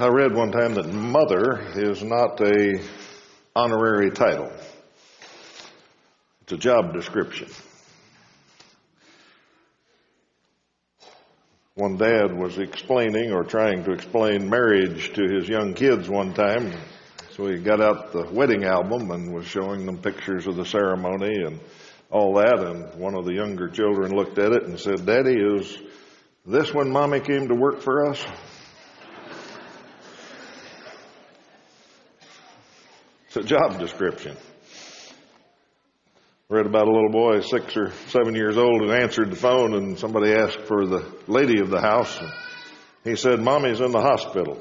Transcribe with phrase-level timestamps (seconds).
[0.00, 2.80] I read one time that mother is not a
[3.56, 4.52] honorary title.
[6.42, 7.48] It's a job description.
[11.74, 16.72] One dad was explaining or trying to explain marriage to his young kids one time.
[17.32, 21.42] So he got out the wedding album and was showing them pictures of the ceremony
[21.42, 21.58] and
[22.08, 22.60] all that.
[22.60, 25.76] And one of the younger children looked at it and said, Daddy, is
[26.46, 28.24] this when mommy came to work for us?
[33.28, 34.34] It's a job description.
[36.48, 39.98] Read about a little boy, six or seven years old, who answered the phone and
[39.98, 42.18] somebody asked for the lady of the house.
[42.18, 42.32] And
[43.04, 44.58] He said, Mommy's in the hospital.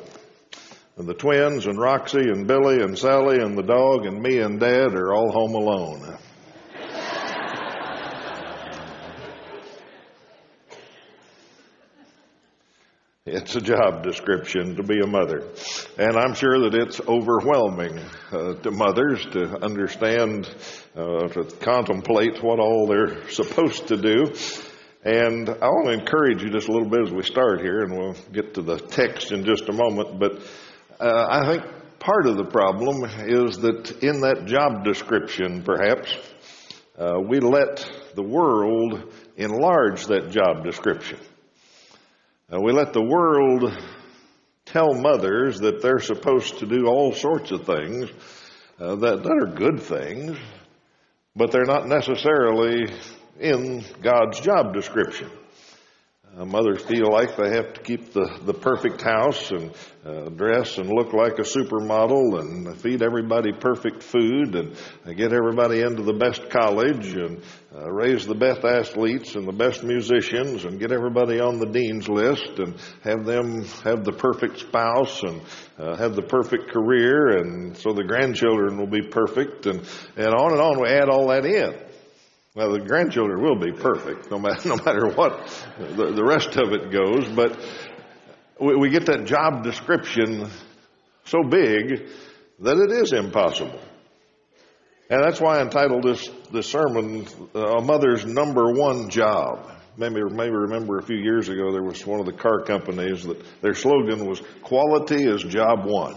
[0.97, 4.59] And the twins and Roxy and Billy and Sally and the dog and me and
[4.59, 6.17] Dad are all home alone.
[13.47, 15.41] It's a job description to be a mother.
[15.97, 17.97] And I'm sure that it's overwhelming
[18.29, 20.53] uh, to mothers to understand,
[20.97, 24.33] uh, to contemplate what all they're supposed to do.
[25.05, 27.97] And I want to encourage you just a little bit as we start here, and
[27.97, 30.19] we'll get to the text in just a moment.
[30.19, 30.41] But
[30.99, 31.63] uh, I think
[31.99, 36.13] part of the problem is that in that job description, perhaps,
[36.97, 41.17] uh, we let the world enlarge that job description.
[42.49, 43.77] Uh, we let the world
[44.63, 48.09] tell mothers that they're supposed to do all sorts of things
[48.79, 50.37] uh, that, that are good things,
[51.35, 52.85] but they're not necessarily
[53.37, 55.29] in God's job description.
[56.37, 59.73] Uh, mothers feel like they have to keep the, the perfect house and
[60.05, 64.77] uh, dress and look like a supermodel and feed everybody perfect food and
[65.07, 67.41] uh, get everybody into the best college and
[67.75, 72.07] uh, raise the best athletes and the best musicians and get everybody on the dean's
[72.07, 75.41] list and have them have the perfect spouse and
[75.79, 79.79] uh, have the perfect career and so the grandchildren will be perfect and,
[80.15, 81.86] and on and on we add all that in.
[82.57, 85.47] Well, the grandchildren will be perfect, no matter, no matter what
[85.77, 87.27] the, the rest of it goes.
[87.29, 87.55] But
[88.59, 90.49] we, we get that job description
[91.25, 92.09] so big
[92.61, 93.79] that it is impossible.
[95.07, 99.71] And that's why I entitled this, this sermon, uh, A Mother's Number One Job.
[99.95, 103.37] Maybe, maybe remember a few years ago there was one of the car companies that
[103.61, 106.15] their slogan was quality is job one.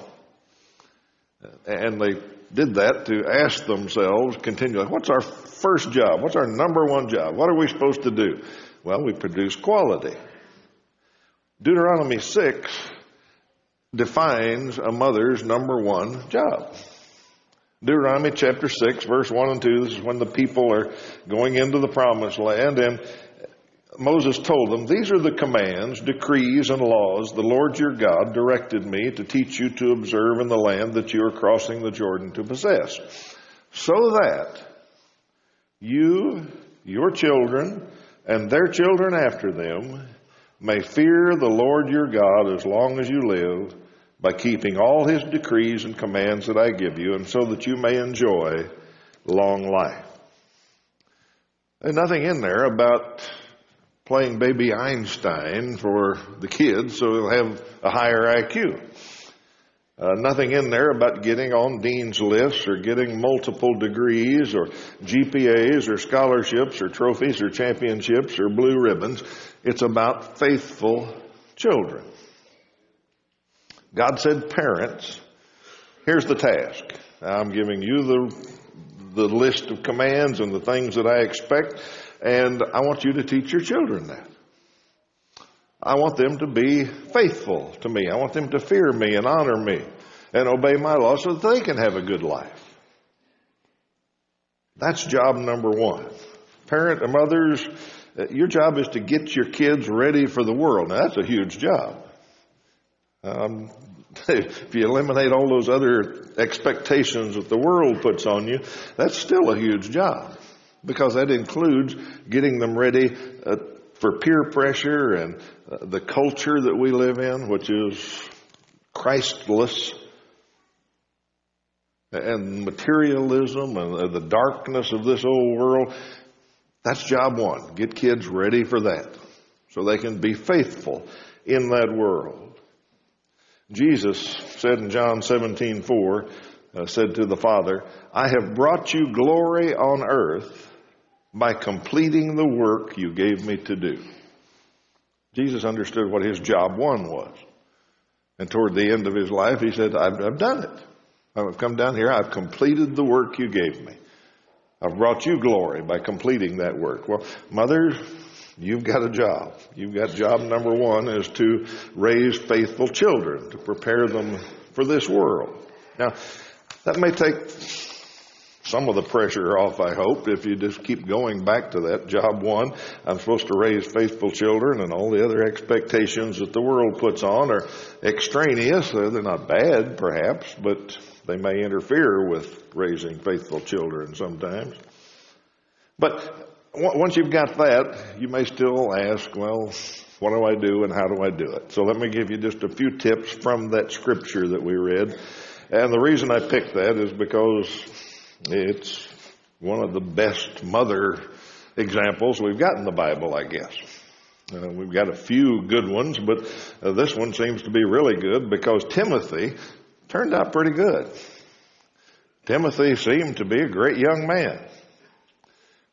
[1.66, 2.18] And they
[2.52, 5.20] did that to ask themselves continually, what's our
[5.60, 6.22] first job?
[6.22, 7.36] What's our number one job?
[7.36, 8.42] What are we supposed to do?
[8.82, 10.16] Well, we produce quality.
[11.62, 12.90] Deuteronomy 6
[13.94, 16.74] defines a mother's number one job.
[17.82, 20.92] Deuteronomy chapter 6, verse 1 and 2, this is when the people are
[21.28, 23.00] going into the promised land, and
[23.98, 28.86] Moses told them, These are the commands, decrees, and laws the Lord your God directed
[28.86, 32.32] me to teach you to observe in the land that you are crossing the Jordan
[32.32, 32.98] to possess,
[33.72, 34.69] so that
[35.80, 36.46] you,
[36.84, 37.86] your children,
[38.26, 40.06] and their children after them
[40.60, 43.74] may fear the Lord your God as long as you live
[44.20, 47.76] by keeping all his decrees and commands that I give you, and so that you
[47.76, 48.68] may enjoy
[49.24, 50.06] long life.
[51.80, 53.26] There's nothing in there about
[54.04, 58.82] playing baby Einstein for the kids so they'll have a higher IQ.
[60.00, 64.66] Uh, nothing in there about getting on dean's lists or getting multiple degrees or
[65.04, 69.22] GPAs or scholarships or trophies or championships or blue ribbons.
[69.62, 71.14] It's about faithful
[71.54, 72.06] children.
[73.94, 75.20] God said, parents,
[76.06, 76.84] here's the task.
[77.20, 78.56] I'm giving you the,
[79.14, 81.74] the list of commands and the things that I expect.
[82.22, 84.26] And I want you to teach your children that.
[85.82, 88.08] I want them to be faithful to me.
[88.10, 89.82] I want them to fear me and honor me
[90.32, 92.66] and obey my law so that they can have a good life.
[94.76, 96.08] That's job number one.
[96.66, 97.66] Parent and mothers,
[98.18, 100.88] uh, your job is to get your kids ready for the world.
[100.88, 102.06] Now that's a huge job.
[103.24, 103.70] Um,
[104.28, 108.60] if you eliminate all those other expectations that the world puts on you,
[108.96, 110.38] that's still a huge job
[110.84, 111.94] because that includes
[112.28, 113.56] getting them ready uh,
[114.00, 118.28] for peer pressure and uh, the culture that we live in, which is
[118.94, 119.94] Christless
[122.12, 125.94] and materialism and uh, the darkness of this old world.
[126.82, 127.74] That's job one.
[127.74, 129.14] Get kids ready for that
[129.70, 131.06] so they can be faithful
[131.44, 132.58] in that world.
[133.70, 134.18] Jesus
[134.56, 136.28] said in John 17, 4,
[136.74, 140.69] uh, said to the Father, I have brought you glory on earth
[141.32, 144.02] by completing the work you gave me to do.
[145.34, 147.36] Jesus understood what his job one was.
[148.38, 150.84] And toward the end of his life, he said, I've, I've done it.
[151.36, 152.10] I've come down here.
[152.10, 153.94] I've completed the work you gave me.
[154.82, 157.06] I've brought you glory by completing that work.
[157.06, 157.92] Well, mother,
[158.56, 159.54] you've got a job.
[159.76, 164.38] You've got job number one is to raise faithful children, to prepare them
[164.72, 165.66] for this world.
[165.98, 166.14] Now,
[166.84, 167.50] that may take
[168.70, 172.06] some of the pressure off, I hope, if you just keep going back to that.
[172.06, 172.72] Job one,
[173.04, 177.22] I'm supposed to raise faithful children, and all the other expectations that the world puts
[177.22, 177.66] on are
[178.02, 178.90] extraneous.
[178.90, 180.96] They're not bad, perhaps, but
[181.26, 184.76] they may interfere with raising faithful children sometimes.
[185.98, 189.72] But once you've got that, you may still ask, well,
[190.20, 191.72] what do I do and how do I do it?
[191.72, 195.18] So let me give you just a few tips from that scripture that we read.
[195.70, 197.68] And the reason I picked that is because
[198.48, 199.06] it's
[199.58, 201.20] one of the best mother
[201.76, 203.74] examples we've got in the Bible, I guess.
[204.52, 206.38] Uh, we've got a few good ones, but
[206.82, 209.54] uh, this one seems to be really good because Timothy
[210.08, 211.10] turned out pretty good.
[212.46, 214.60] Timothy seemed to be a great young man.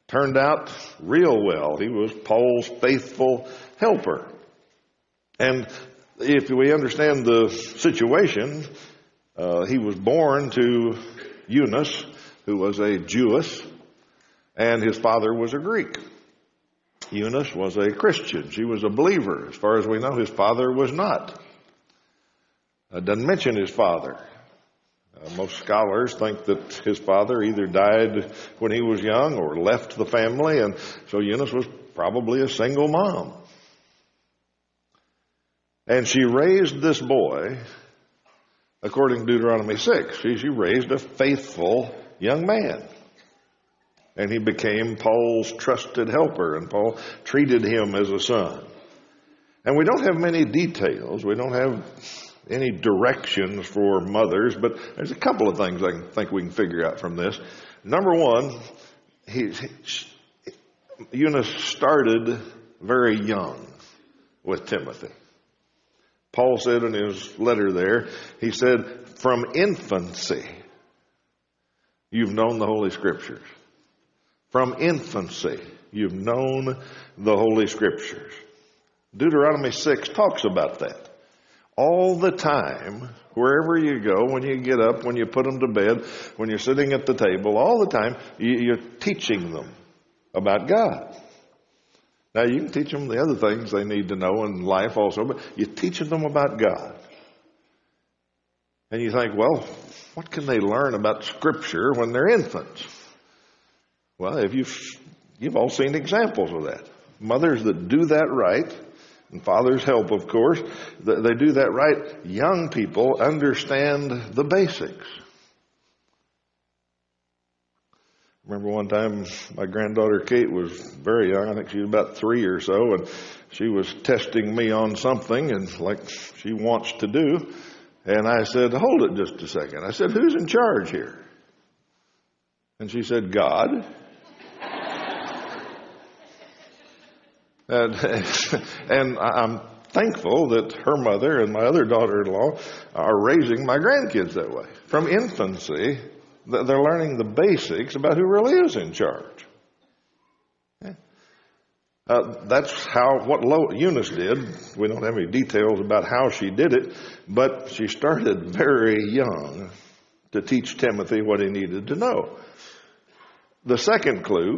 [0.07, 1.77] Turned out real well.
[1.77, 3.47] He was Paul's faithful
[3.77, 4.31] helper.
[5.37, 5.67] And
[6.19, 8.65] if we understand the situation,
[9.35, 10.97] uh, he was born to
[11.47, 12.05] Eunice,
[12.47, 13.61] who was a Jewess,
[14.55, 15.97] and his father was a Greek.
[17.11, 18.49] Eunice was a Christian.
[18.49, 19.49] She was a believer.
[19.49, 21.39] As far as we know, his father was not.
[22.91, 24.17] It doesn't mention his father.
[25.13, 29.97] Uh, most scholars think that his father either died when he was young or left
[29.97, 30.75] the family, and
[31.07, 33.33] so Eunice was probably a single mom.
[35.85, 37.57] And she raised this boy,
[38.81, 40.19] according to Deuteronomy 6.
[40.19, 42.87] She, she raised a faithful young man.
[44.15, 48.65] And he became Paul's trusted helper, and Paul treated him as a son.
[49.63, 51.23] And we don't have many details.
[51.23, 51.85] We don't have
[52.49, 56.85] any directions for mothers, but there's a couple of things I think we can figure
[56.85, 57.39] out from this.
[57.83, 58.59] Number one,
[59.27, 59.51] he,
[61.11, 62.39] Eunice started
[62.81, 63.67] very young
[64.43, 65.11] with Timothy.
[66.31, 68.07] Paul said in his letter there,
[68.39, 70.45] he said, from infancy,
[72.11, 73.43] you've known the Holy Scriptures.
[74.49, 75.59] From infancy,
[75.91, 76.81] you've known
[77.17, 78.33] the Holy Scriptures.
[79.15, 81.07] Deuteronomy 6 talks about that
[81.77, 85.67] all the time, wherever you go, when you get up, when you put them to
[85.67, 86.03] bed,
[86.35, 89.69] when you're sitting at the table, all the time, you're teaching them
[90.33, 91.15] about God.
[92.33, 95.23] Now, you can teach them the other things they need to know in life also,
[95.23, 96.95] but you're teaching them about God.
[98.89, 99.67] And you think, well,
[100.13, 102.85] what can they learn about Scripture when they're infants?
[104.17, 104.75] Well, if you've,
[105.39, 106.87] you've all seen examples of that.
[107.19, 108.73] Mothers that do that right
[109.31, 110.61] and fathers help, of course.
[111.01, 112.25] They do that right.
[112.25, 115.05] Young people understand the basics.
[118.45, 119.25] Remember one time
[119.55, 121.49] my granddaughter Kate was very young.
[121.49, 123.09] I think she was about three or so, and
[123.51, 127.53] she was testing me on something, and like she wants to do.
[128.07, 129.83] And I said, "Hold it just a second.
[129.85, 131.19] I said, "Who's in charge here?"
[132.79, 133.85] And she said, "God."
[137.69, 137.95] And,
[138.89, 139.59] and I'm
[139.89, 142.57] thankful that her mother and my other daughter in law
[142.95, 144.65] are raising my grandkids that way.
[144.85, 145.99] From infancy,
[146.45, 149.46] they're learning the basics about who really is in charge.
[152.09, 154.37] Uh, that's how what Lo, Eunice did.
[154.77, 156.95] We don't have any details about how she did it,
[157.27, 159.69] but she started very young
[160.31, 162.37] to teach Timothy what he needed to know.
[163.65, 164.57] The second clue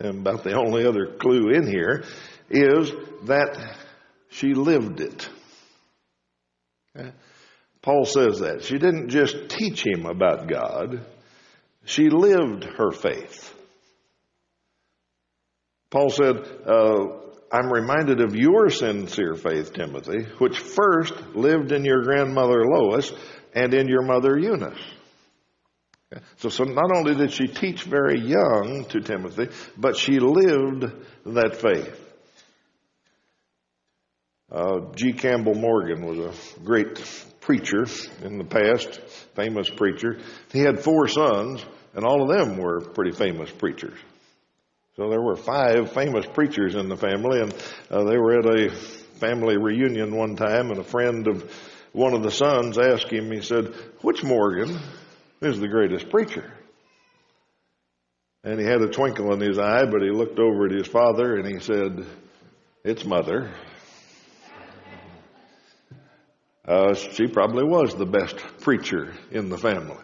[0.00, 2.04] and about the only other clue in here,
[2.48, 2.90] is
[3.24, 3.76] that
[4.30, 5.28] she lived it.
[6.96, 7.12] Okay?
[7.82, 8.64] Paul says that.
[8.64, 11.04] She didn't just teach him about God,
[11.84, 13.54] she lived her faith.
[15.90, 17.20] Paul said, uh,
[17.52, 23.12] I'm reminded of your sincere faith, Timothy, which first lived in your grandmother Lois
[23.54, 24.78] and in your mother Eunice.
[26.38, 30.92] So, so not only did she teach very young to Timothy, but she lived
[31.26, 31.98] that faith.
[34.50, 35.12] Uh, G.
[35.12, 36.98] Campbell Morgan was a great
[37.40, 37.86] preacher
[38.24, 39.00] in the past,
[39.36, 40.18] famous preacher.
[40.52, 43.98] He had four sons, and all of them were pretty famous preachers.
[45.00, 47.54] So there were five famous preachers in the family, and
[47.90, 51.50] uh, they were at a family reunion one time, and a friend of
[51.92, 53.68] one of the sons asked him, he said,
[54.02, 54.78] Which Morgan
[55.40, 56.52] is the greatest preacher.
[58.44, 61.36] And he had a twinkle in his eye, but he looked over at his father
[61.36, 62.04] and he said,
[62.84, 63.54] It's mother.
[66.68, 69.96] Uh, she probably was the best preacher in the family.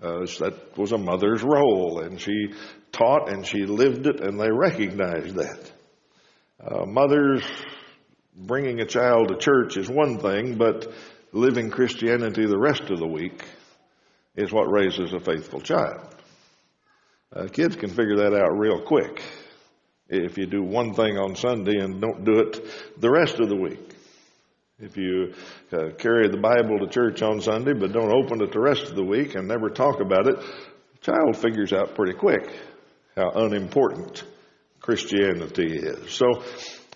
[0.00, 2.54] Uh, that was a mother's role, and she
[2.92, 5.72] taught and she lived it, and they recognized that.
[6.64, 7.42] Uh, mothers
[8.36, 10.92] bringing a child to church is one thing, but
[11.32, 13.44] living Christianity the rest of the week
[14.36, 16.08] is what raises a faithful child.
[17.34, 19.22] Uh, kids can figure that out real quick
[20.08, 23.56] if you do one thing on Sunday and don't do it the rest of the
[23.56, 23.80] week.
[24.78, 25.32] If you
[25.72, 28.94] uh, carry the Bible to church on Sunday but don't open it the rest of
[28.94, 32.52] the week and never talk about it, the child figures out pretty quick
[33.16, 34.24] how unimportant
[34.80, 36.10] Christianity is.
[36.12, 36.42] So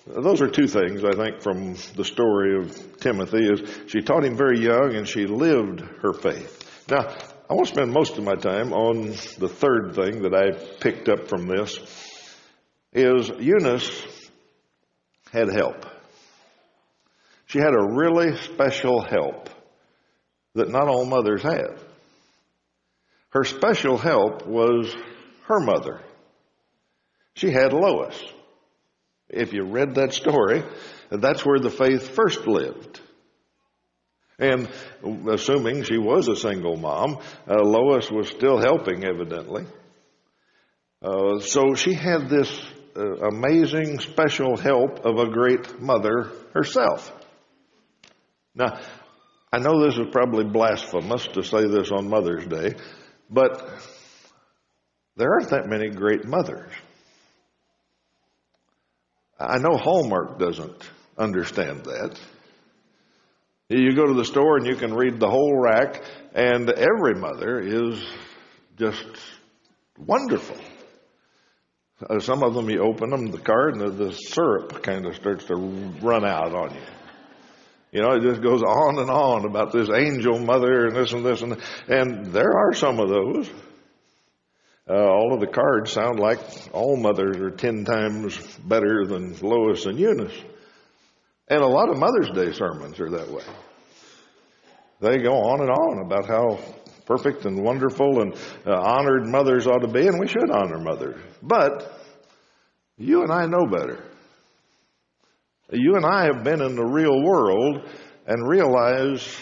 [0.06, 4.36] those are two things I think from the story of Timothy is she taught him
[4.36, 6.84] very young and she lived her faith.
[6.88, 7.14] Now,
[7.48, 11.08] I want to spend most of my time on the third thing that I picked
[11.08, 11.78] up from this
[12.92, 14.02] is Eunice
[15.32, 15.86] had help.
[17.46, 19.50] She had a really special help
[20.54, 21.84] that not all mothers have.
[23.30, 24.94] Her special help was
[25.46, 26.00] her mother.
[27.34, 28.22] She had Lois.
[29.28, 30.62] If you read that story,
[31.10, 33.00] that's where the faith first lived.
[34.38, 34.68] And
[35.28, 39.64] assuming she was a single mom, uh, Lois was still helping, evidently.
[41.02, 42.50] Uh, so she had this
[42.96, 47.12] uh, amazing special help of a great mother herself.
[48.54, 48.78] Now,
[49.52, 52.74] I know this is probably blasphemous to say this on Mother's Day,
[53.30, 53.80] but
[55.16, 56.70] there aren't that many great mothers.
[59.38, 60.82] I know Hallmark doesn't
[61.18, 62.18] understand that.
[63.68, 66.02] You go to the store and you can read the whole rack,
[66.34, 68.02] and every mother is
[68.78, 69.04] just
[69.98, 70.56] wonderful.
[72.08, 75.16] Uh, some of them, you open them, the card, and the, the syrup kind of
[75.16, 76.80] starts to run out on you.
[77.92, 81.24] You know, it just goes on and on about this angel mother and this and
[81.24, 81.56] this and
[81.88, 83.50] and there are some of those.
[84.88, 86.38] Uh, all of the cards sound like
[86.72, 90.36] all mothers are ten times better than Lois and Eunice.
[91.48, 93.42] And a lot of Mother's Day sermons are that way.
[95.00, 96.58] They go on and on about how
[97.04, 98.34] perfect and wonderful and
[98.66, 101.20] uh, honored mothers ought to be, and we should honor mothers.
[101.42, 101.92] But
[102.96, 104.04] you and I know better.
[105.72, 107.88] You and I have been in the real world
[108.26, 109.36] and realize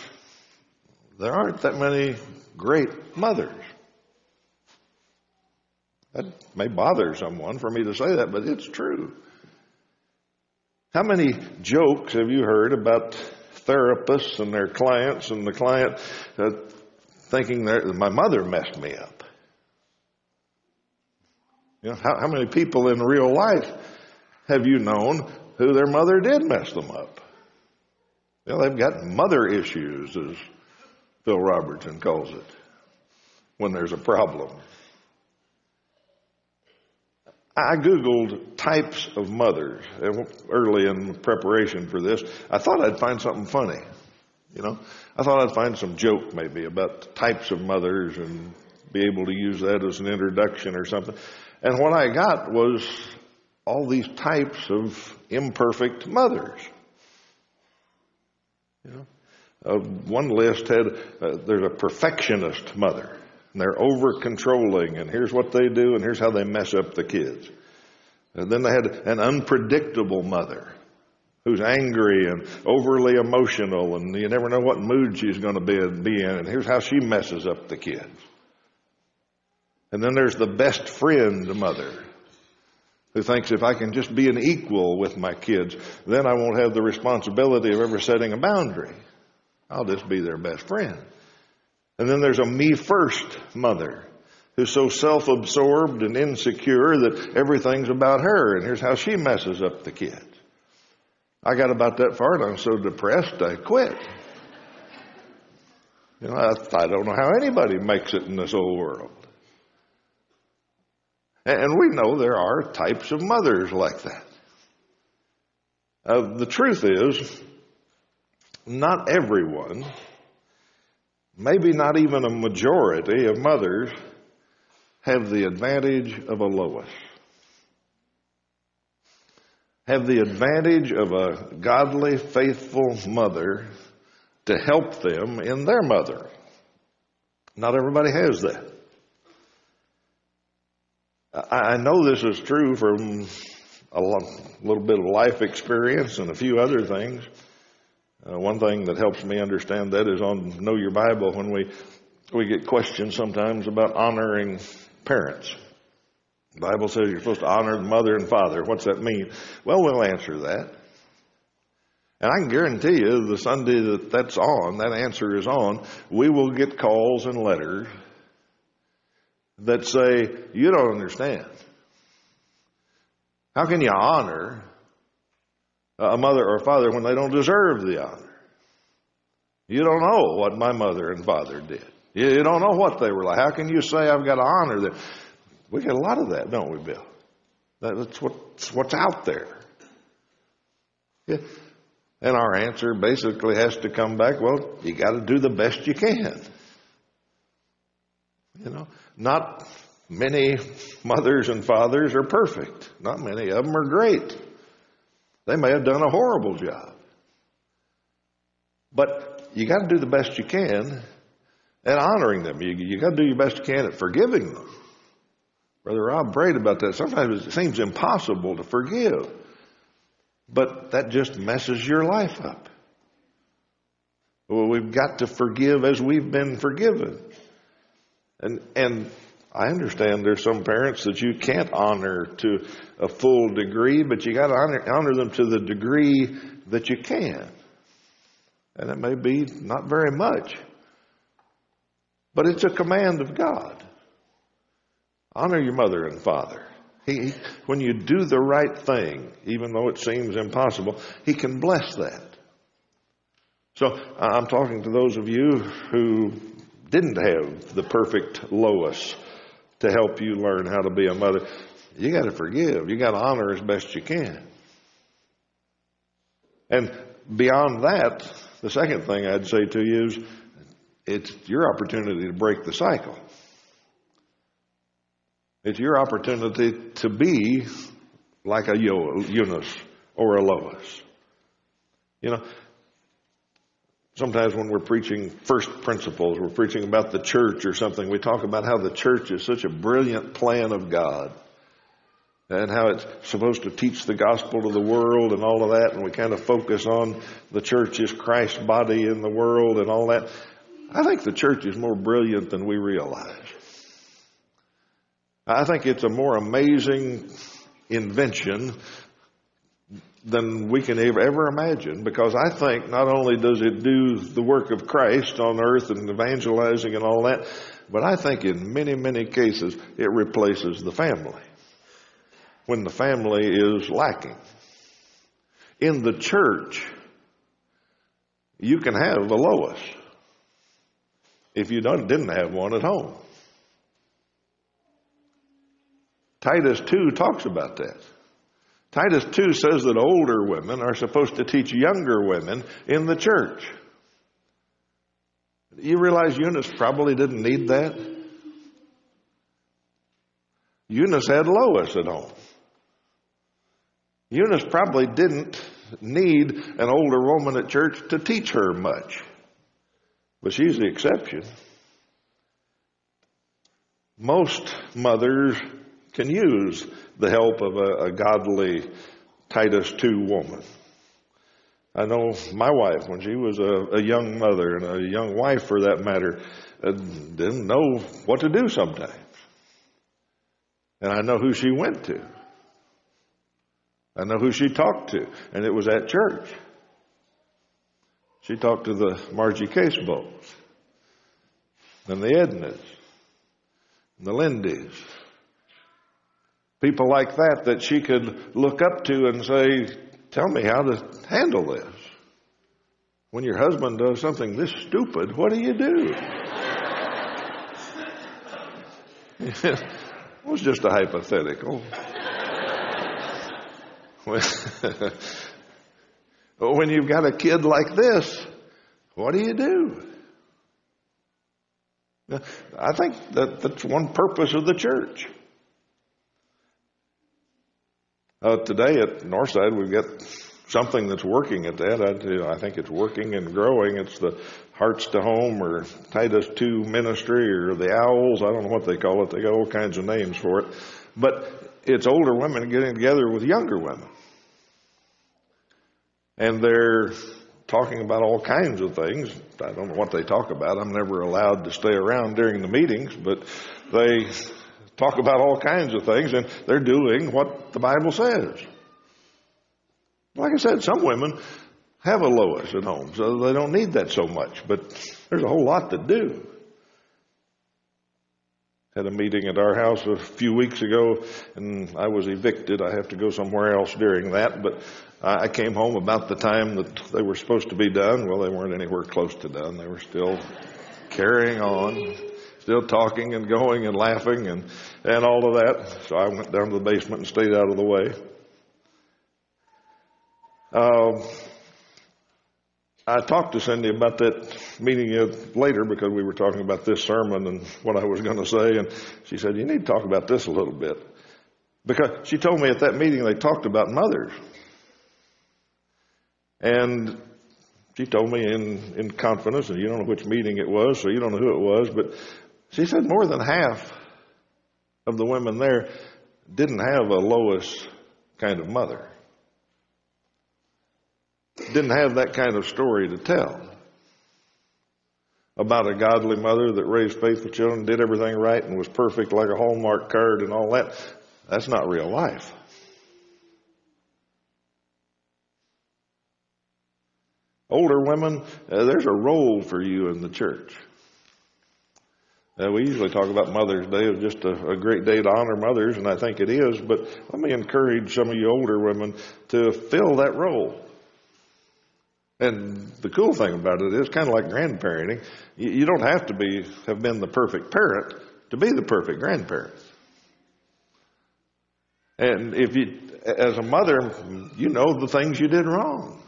[1.18, 2.16] there aren't that many
[2.56, 3.63] great mothers.
[6.14, 9.12] That may bother someone for me to say that, but it's true.
[10.92, 13.16] How many jokes have you heard about
[13.66, 15.98] therapists and their clients and the client
[16.38, 16.50] uh,
[17.30, 19.24] thinking that my mother messed me up?
[21.82, 23.70] You know, how, how many people in real life
[24.46, 25.28] have you known
[25.58, 27.20] who their mother did mess them up?
[28.46, 30.36] You know, they've got mother issues, as
[31.24, 32.46] Phil Robertson calls it,
[33.58, 34.50] when there's a problem.
[37.56, 39.84] I Googled types of mothers
[40.50, 42.22] early in preparation for this.
[42.50, 43.80] I thought I'd find something funny.
[44.54, 44.78] You know,
[45.16, 48.52] I thought I'd find some joke maybe about types of mothers and
[48.92, 51.14] be able to use that as an introduction or something.
[51.62, 52.86] And what I got was
[53.64, 56.60] all these types of imperfect mothers.
[58.84, 59.06] You know,
[59.64, 60.86] uh, one list had
[61.20, 63.16] uh, there's a perfectionist mother.
[63.54, 66.94] And they're over controlling, and here's what they do, and here's how they mess up
[66.94, 67.48] the kids.
[68.34, 70.72] And then they had an unpredictable mother
[71.44, 75.76] who's angry and overly emotional, and you never know what mood she's going to be,
[75.76, 78.18] in, and here's how she messes up the kids.
[79.92, 81.92] And then there's the best friend mother
[83.12, 86.58] who thinks if I can just be an equal with my kids, then I won't
[86.58, 88.96] have the responsibility of ever setting a boundary.
[89.70, 90.98] I'll just be their best friend.
[91.98, 94.06] And then there's a me first mother
[94.56, 99.62] who's so self absorbed and insecure that everything's about her, and here's how she messes
[99.62, 100.34] up the kids.
[101.42, 103.96] I got about that far and I'm so depressed I quit.
[106.20, 109.10] You know, I, I don't know how anybody makes it in this old world.
[111.44, 114.24] And, and we know there are types of mothers like that.
[116.06, 117.40] Uh, the truth is,
[118.66, 119.84] not everyone
[121.36, 123.90] maybe not even a majority of mothers
[125.00, 126.88] have the advantage of a Lois.
[129.86, 133.66] Have the advantage of a godly, faithful mother
[134.46, 136.30] to help them in their mother.
[137.56, 138.72] Not everybody has that.
[141.50, 143.26] I know this is true from
[143.92, 144.00] a
[144.62, 147.24] little bit of life experience and a few other things.
[148.26, 151.70] Uh, one thing that helps me understand that is on Know Your Bible when we
[152.32, 154.58] we get questions sometimes about honoring
[155.04, 155.54] parents.
[156.54, 158.62] The Bible says you're supposed to honor the mother and father.
[158.64, 159.30] What's that mean?
[159.64, 160.70] Well, we'll answer that.
[162.20, 166.30] And I can guarantee you the Sunday that that's on, that answer is on, we
[166.30, 167.86] will get calls and letters
[169.58, 171.46] that say, you don't understand.
[173.54, 174.64] How can you honor
[175.98, 178.30] a mother or a father when they don't deserve the honor?
[179.68, 181.84] You don't know what my mother and father did.
[182.12, 183.38] You don't know what they were like.
[183.38, 184.96] How can you say I've got to honor them?
[185.70, 187.04] We get a lot of that, don't we, Bill?
[187.80, 189.48] That's what's, what's out there.
[191.26, 191.38] Yeah.
[192.20, 195.86] And our answer basically has to come back, well, you got to do the best
[195.86, 196.40] you can.
[198.58, 198.86] You know,
[199.16, 199.66] not
[200.08, 200.56] many
[201.02, 202.90] mothers and fathers are perfect.
[203.00, 204.36] Not many of them are great.
[205.46, 206.94] They may have done a horrible job.
[208.92, 211.02] But you got to do the best you can
[211.84, 212.62] at honoring them.
[212.62, 214.68] You, you got to do your best you can at forgiving them.
[215.82, 216.94] Brother Rob prayed about that.
[216.94, 219.30] Sometimes it seems impossible to forgive,
[220.48, 222.70] but that just messes your life up.
[224.48, 227.22] Well, we've got to forgive as we've been forgiven.
[228.40, 229.10] And, and
[229.54, 232.66] I understand there's some parents that you can't honor to
[232.98, 236.96] a full degree, but you got to honor, honor them to the degree that you
[236.96, 237.48] can.
[238.76, 240.56] And it may be not very much,
[242.34, 243.84] but it's a command of God.
[245.36, 246.66] Honor your mother and father.
[247.06, 247.32] He,
[247.66, 252.22] when you do the right thing, even though it seems impossible, He can bless that.
[253.76, 253.86] So
[254.18, 255.50] I'm talking to those of you
[255.90, 256.32] who
[256.90, 259.14] didn't have the perfect Lois
[259.84, 261.46] to help you learn how to be a mother.
[261.96, 262.90] You got to forgive.
[262.90, 264.46] You got to honor as best you can.
[266.70, 266.92] And
[267.34, 270.18] beyond that, the second thing I'd say to you is
[271.06, 273.18] it's your opportunity to break the cycle.
[275.62, 277.66] It's your opportunity to be
[278.44, 279.76] like a Eunice
[280.14, 281.02] or a Lois.
[282.20, 282.44] You know,
[284.16, 288.44] sometimes when we're preaching first principles, we're preaching about the church or something, we talk
[288.44, 291.32] about how the church is such a brilliant plan of God
[292.50, 295.94] and how it's supposed to teach the gospel to the world and all of that,
[295.94, 299.88] and we kind of focus on the church is Christ's body in the world and
[299.88, 300.28] all that.
[300.92, 303.34] I think the church is more brilliant than we realize.
[305.46, 307.30] I think it's a more amazing
[307.88, 308.74] invention
[310.24, 314.42] than we can ever, ever imagine because I think not only does it do the
[314.42, 317.46] work of Christ on earth and evangelizing and all that,
[317.90, 321.42] but I think in many, many cases it replaces the family
[322.64, 324.36] when the family is lacking.
[325.78, 326.82] In the church,
[328.58, 329.78] you can have a Lois
[331.54, 333.14] if you didn't have one at home.
[336.40, 338.00] Titus 2 talks about that.
[338.94, 343.68] Titus 2 says that older women are supposed to teach younger women in the church.
[345.76, 347.98] You realize Eunice probably didn't need that?
[350.88, 352.30] Eunice had Lois at home.
[354.30, 355.60] Eunice probably didn't
[356.00, 359.24] need an older woman at church to teach her much.
[360.40, 361.42] But she's the exception.
[364.16, 365.56] Most mothers
[366.14, 366.86] can use
[367.18, 368.88] the help of a, a godly
[369.48, 370.62] Titus 2 woman.
[371.94, 375.64] I know my wife, when she was a, a, young mother and a young wife
[375.64, 376.40] for that matter,
[376.82, 379.12] uh, didn't know what to do sometimes.
[381.00, 382.20] And I know who she went to.
[384.16, 386.48] I know who she talked to, and it was at church.
[388.42, 390.52] She talked to the Margie Casebolts,
[392.08, 392.80] and the Ednas,
[394.18, 394.92] and the Lindys,
[396.84, 399.86] people like that that she could look up to and say,
[400.30, 401.94] Tell me how to handle this.
[403.30, 406.12] When your husband does something this stupid, what do you do?
[409.64, 409.82] it
[410.44, 411.82] was just a hypothetical.
[416.58, 418.46] when you've got a kid like this,
[419.14, 420.02] what do you do?
[422.78, 425.28] I think that that's one purpose of the church.
[428.44, 430.04] Uh, today at Northside, we've got
[430.68, 432.02] something that's working at that.
[432.02, 433.96] I, I, think it's working and growing.
[433.96, 434.38] It's the
[434.74, 438.42] Hearts to Home or Titus 2 Ministry or the Owls.
[438.42, 439.30] I don't know what they call it.
[439.30, 440.66] They got all kinds of names for it.
[441.16, 444.10] But it's older women getting together with younger women.
[446.36, 447.12] And they're
[447.66, 449.34] talking about all kinds of things.
[449.62, 450.76] I don't know what they talk about.
[450.76, 453.42] I'm never allowed to stay around during the meetings, but
[453.90, 454.26] they
[454.96, 458.60] talk about all kinds of things and they're doing what the Bible says.
[460.36, 461.38] Like I said, some women
[462.00, 464.90] have a Lois at home, so they don't need that so much, but
[465.30, 466.46] there's a whole lot to do.
[468.94, 471.24] Had a meeting at our house a few weeks ago,
[471.56, 472.80] and I was evicted.
[472.80, 474.82] I have to go somewhere else during that, but
[475.20, 478.28] I came home about the time that they were supposed to be done.
[478.28, 479.78] Well, they weren't anywhere close to done.
[479.78, 480.38] They were still
[481.10, 482.16] carrying on,
[482.64, 484.64] still talking and going and laughing and,
[485.04, 486.06] and all of that.
[486.08, 488.14] So I went down to the basement and stayed out of the way.
[490.72, 491.22] Uh,
[493.06, 495.10] I talked to Cindy about that meeting
[495.54, 498.78] later because we were talking about this sermon and what I was going to say,
[498.78, 498.88] and
[499.24, 500.96] she said, You need to talk about this a little bit.
[501.84, 504.32] Because she told me at that meeting they talked about mothers.
[506.62, 507.20] And
[507.98, 511.10] she told me in, in confidence, and you don't know which meeting it was, so
[511.10, 512.14] you don't know who it was, but
[512.74, 513.92] she said more than half
[515.06, 515.88] of the women there
[516.54, 517.86] didn't have a Lois
[518.38, 519.08] kind of mother
[521.56, 523.70] didn't have that kind of story to tell
[525.56, 529.48] about a godly mother that raised faithful children, did everything right, and was perfect like
[529.48, 530.92] a Hallmark card and all that.
[531.48, 532.52] That's not real life.
[537.70, 540.74] Older women, uh, there's a role for you in the church.
[542.56, 545.56] Uh, we usually talk about Mother's Day as just a, a, great day to honor
[545.56, 547.00] mothers, and I think it is, but
[547.32, 549.12] let me encourage some of you older women
[549.48, 550.80] to fill that role.
[552.38, 555.24] And the cool thing about it is kind of like grandparenting.
[555.56, 558.14] You, you don't have to be have been the perfect parent
[558.50, 559.74] to be the perfect grandparent.
[562.20, 564.14] And if you, as a mother,
[564.56, 566.22] you know the things you did wrong.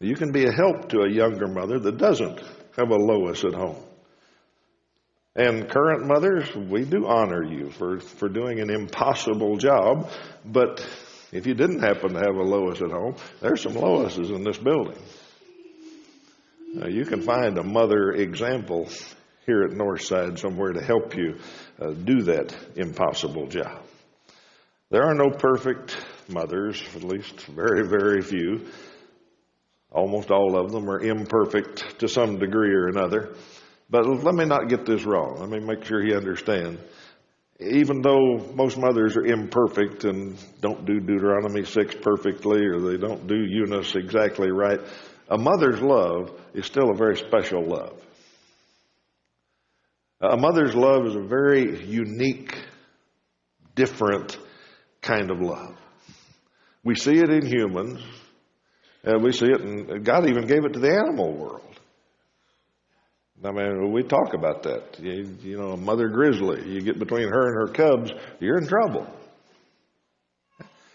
[0.00, 2.40] You can be a help to a younger mother that doesn't
[2.76, 3.76] have a Lois at home.
[5.36, 10.10] And current mothers, we do honor you for, for doing an impossible job,
[10.46, 10.80] but
[11.30, 14.56] if you didn't happen to have a Lois at home, there's some Loises in this
[14.56, 14.96] building.
[16.88, 18.88] You can find a mother example
[19.44, 21.38] here at Northside somewhere to help you
[21.80, 23.82] uh, do that impossible job.
[24.90, 25.96] There are no perfect
[26.28, 28.66] mothers, at least very, very few.
[29.90, 33.34] Almost all of them are imperfect to some degree or another.
[33.88, 35.38] But let me not get this wrong.
[35.38, 36.80] Let me make sure he understands.
[37.58, 43.26] even though most mothers are imperfect and don't do Deuteronomy 6 perfectly or they don't
[43.26, 44.80] do Eunice exactly right,
[45.28, 47.98] a mother's love is still a very special love.
[50.20, 52.56] A mother's love is a very unique,
[53.74, 54.38] different
[55.00, 55.76] kind of love.
[56.84, 58.00] We see it in humans,
[59.02, 61.75] and we see it in, God even gave it to the animal world.
[63.44, 64.98] I mean, we talk about that.
[64.98, 68.66] You, you know, a mother grizzly, you get between her and her cubs, you're in
[68.66, 69.06] trouble.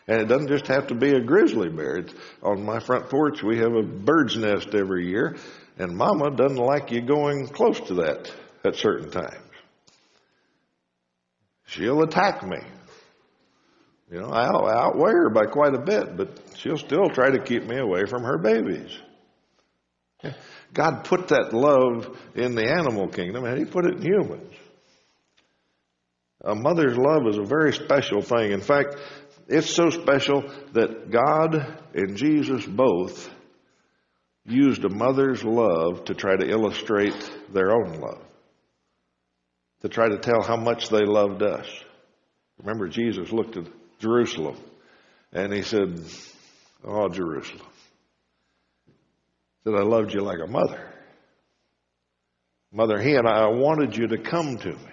[0.08, 1.98] And it doesn't just have to be a grizzly bear.
[1.98, 5.38] It's, on my front porch, we have a bird's nest every year,
[5.78, 8.32] and Mama doesn't like you going close to that
[8.66, 9.38] at certain times.
[11.68, 12.58] She'll attack me.
[14.12, 17.64] You know, I'll outweigh her by quite a bit, but she'll still try to keep
[17.64, 18.92] me away from her babies.
[20.74, 24.54] God put that love in the animal kingdom and He put it in humans.
[26.44, 28.52] A mother's love is a very special thing.
[28.52, 28.96] In fact,
[29.48, 30.42] it's so special
[30.74, 33.30] that God and Jesus both
[34.46, 38.24] used a mother's love to try to illustrate their own love,
[39.82, 41.68] to try to tell how much they loved us.
[42.58, 43.66] Remember, Jesus looked at
[44.00, 44.58] Jerusalem
[45.32, 46.04] and he said,
[46.84, 47.71] Oh, Jerusalem
[49.64, 50.92] that I loved you like a mother.
[52.74, 54.92] Mother Hen, I wanted you to come to me.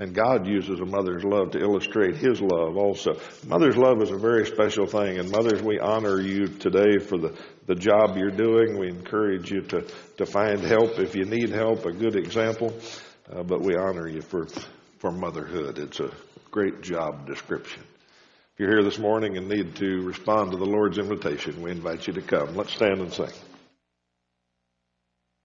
[0.00, 3.18] And God uses a mother's love to illustrate His love also.
[3.44, 5.18] Mother's love is a very special thing.
[5.18, 7.36] And mothers, we honor you today for the,
[7.66, 8.78] the job you're doing.
[8.78, 9.84] We encourage you to,
[10.18, 12.78] to find help if you need help, a good example.
[13.28, 14.46] Uh, but we honor you for,
[14.98, 15.78] for motherhood.
[15.78, 16.12] It's a
[16.52, 17.82] great job description.
[18.58, 22.12] You're here this morning and need to respond to the Lord's invitation, we invite you
[22.14, 22.56] to come.
[22.56, 23.30] Let's stand and sing.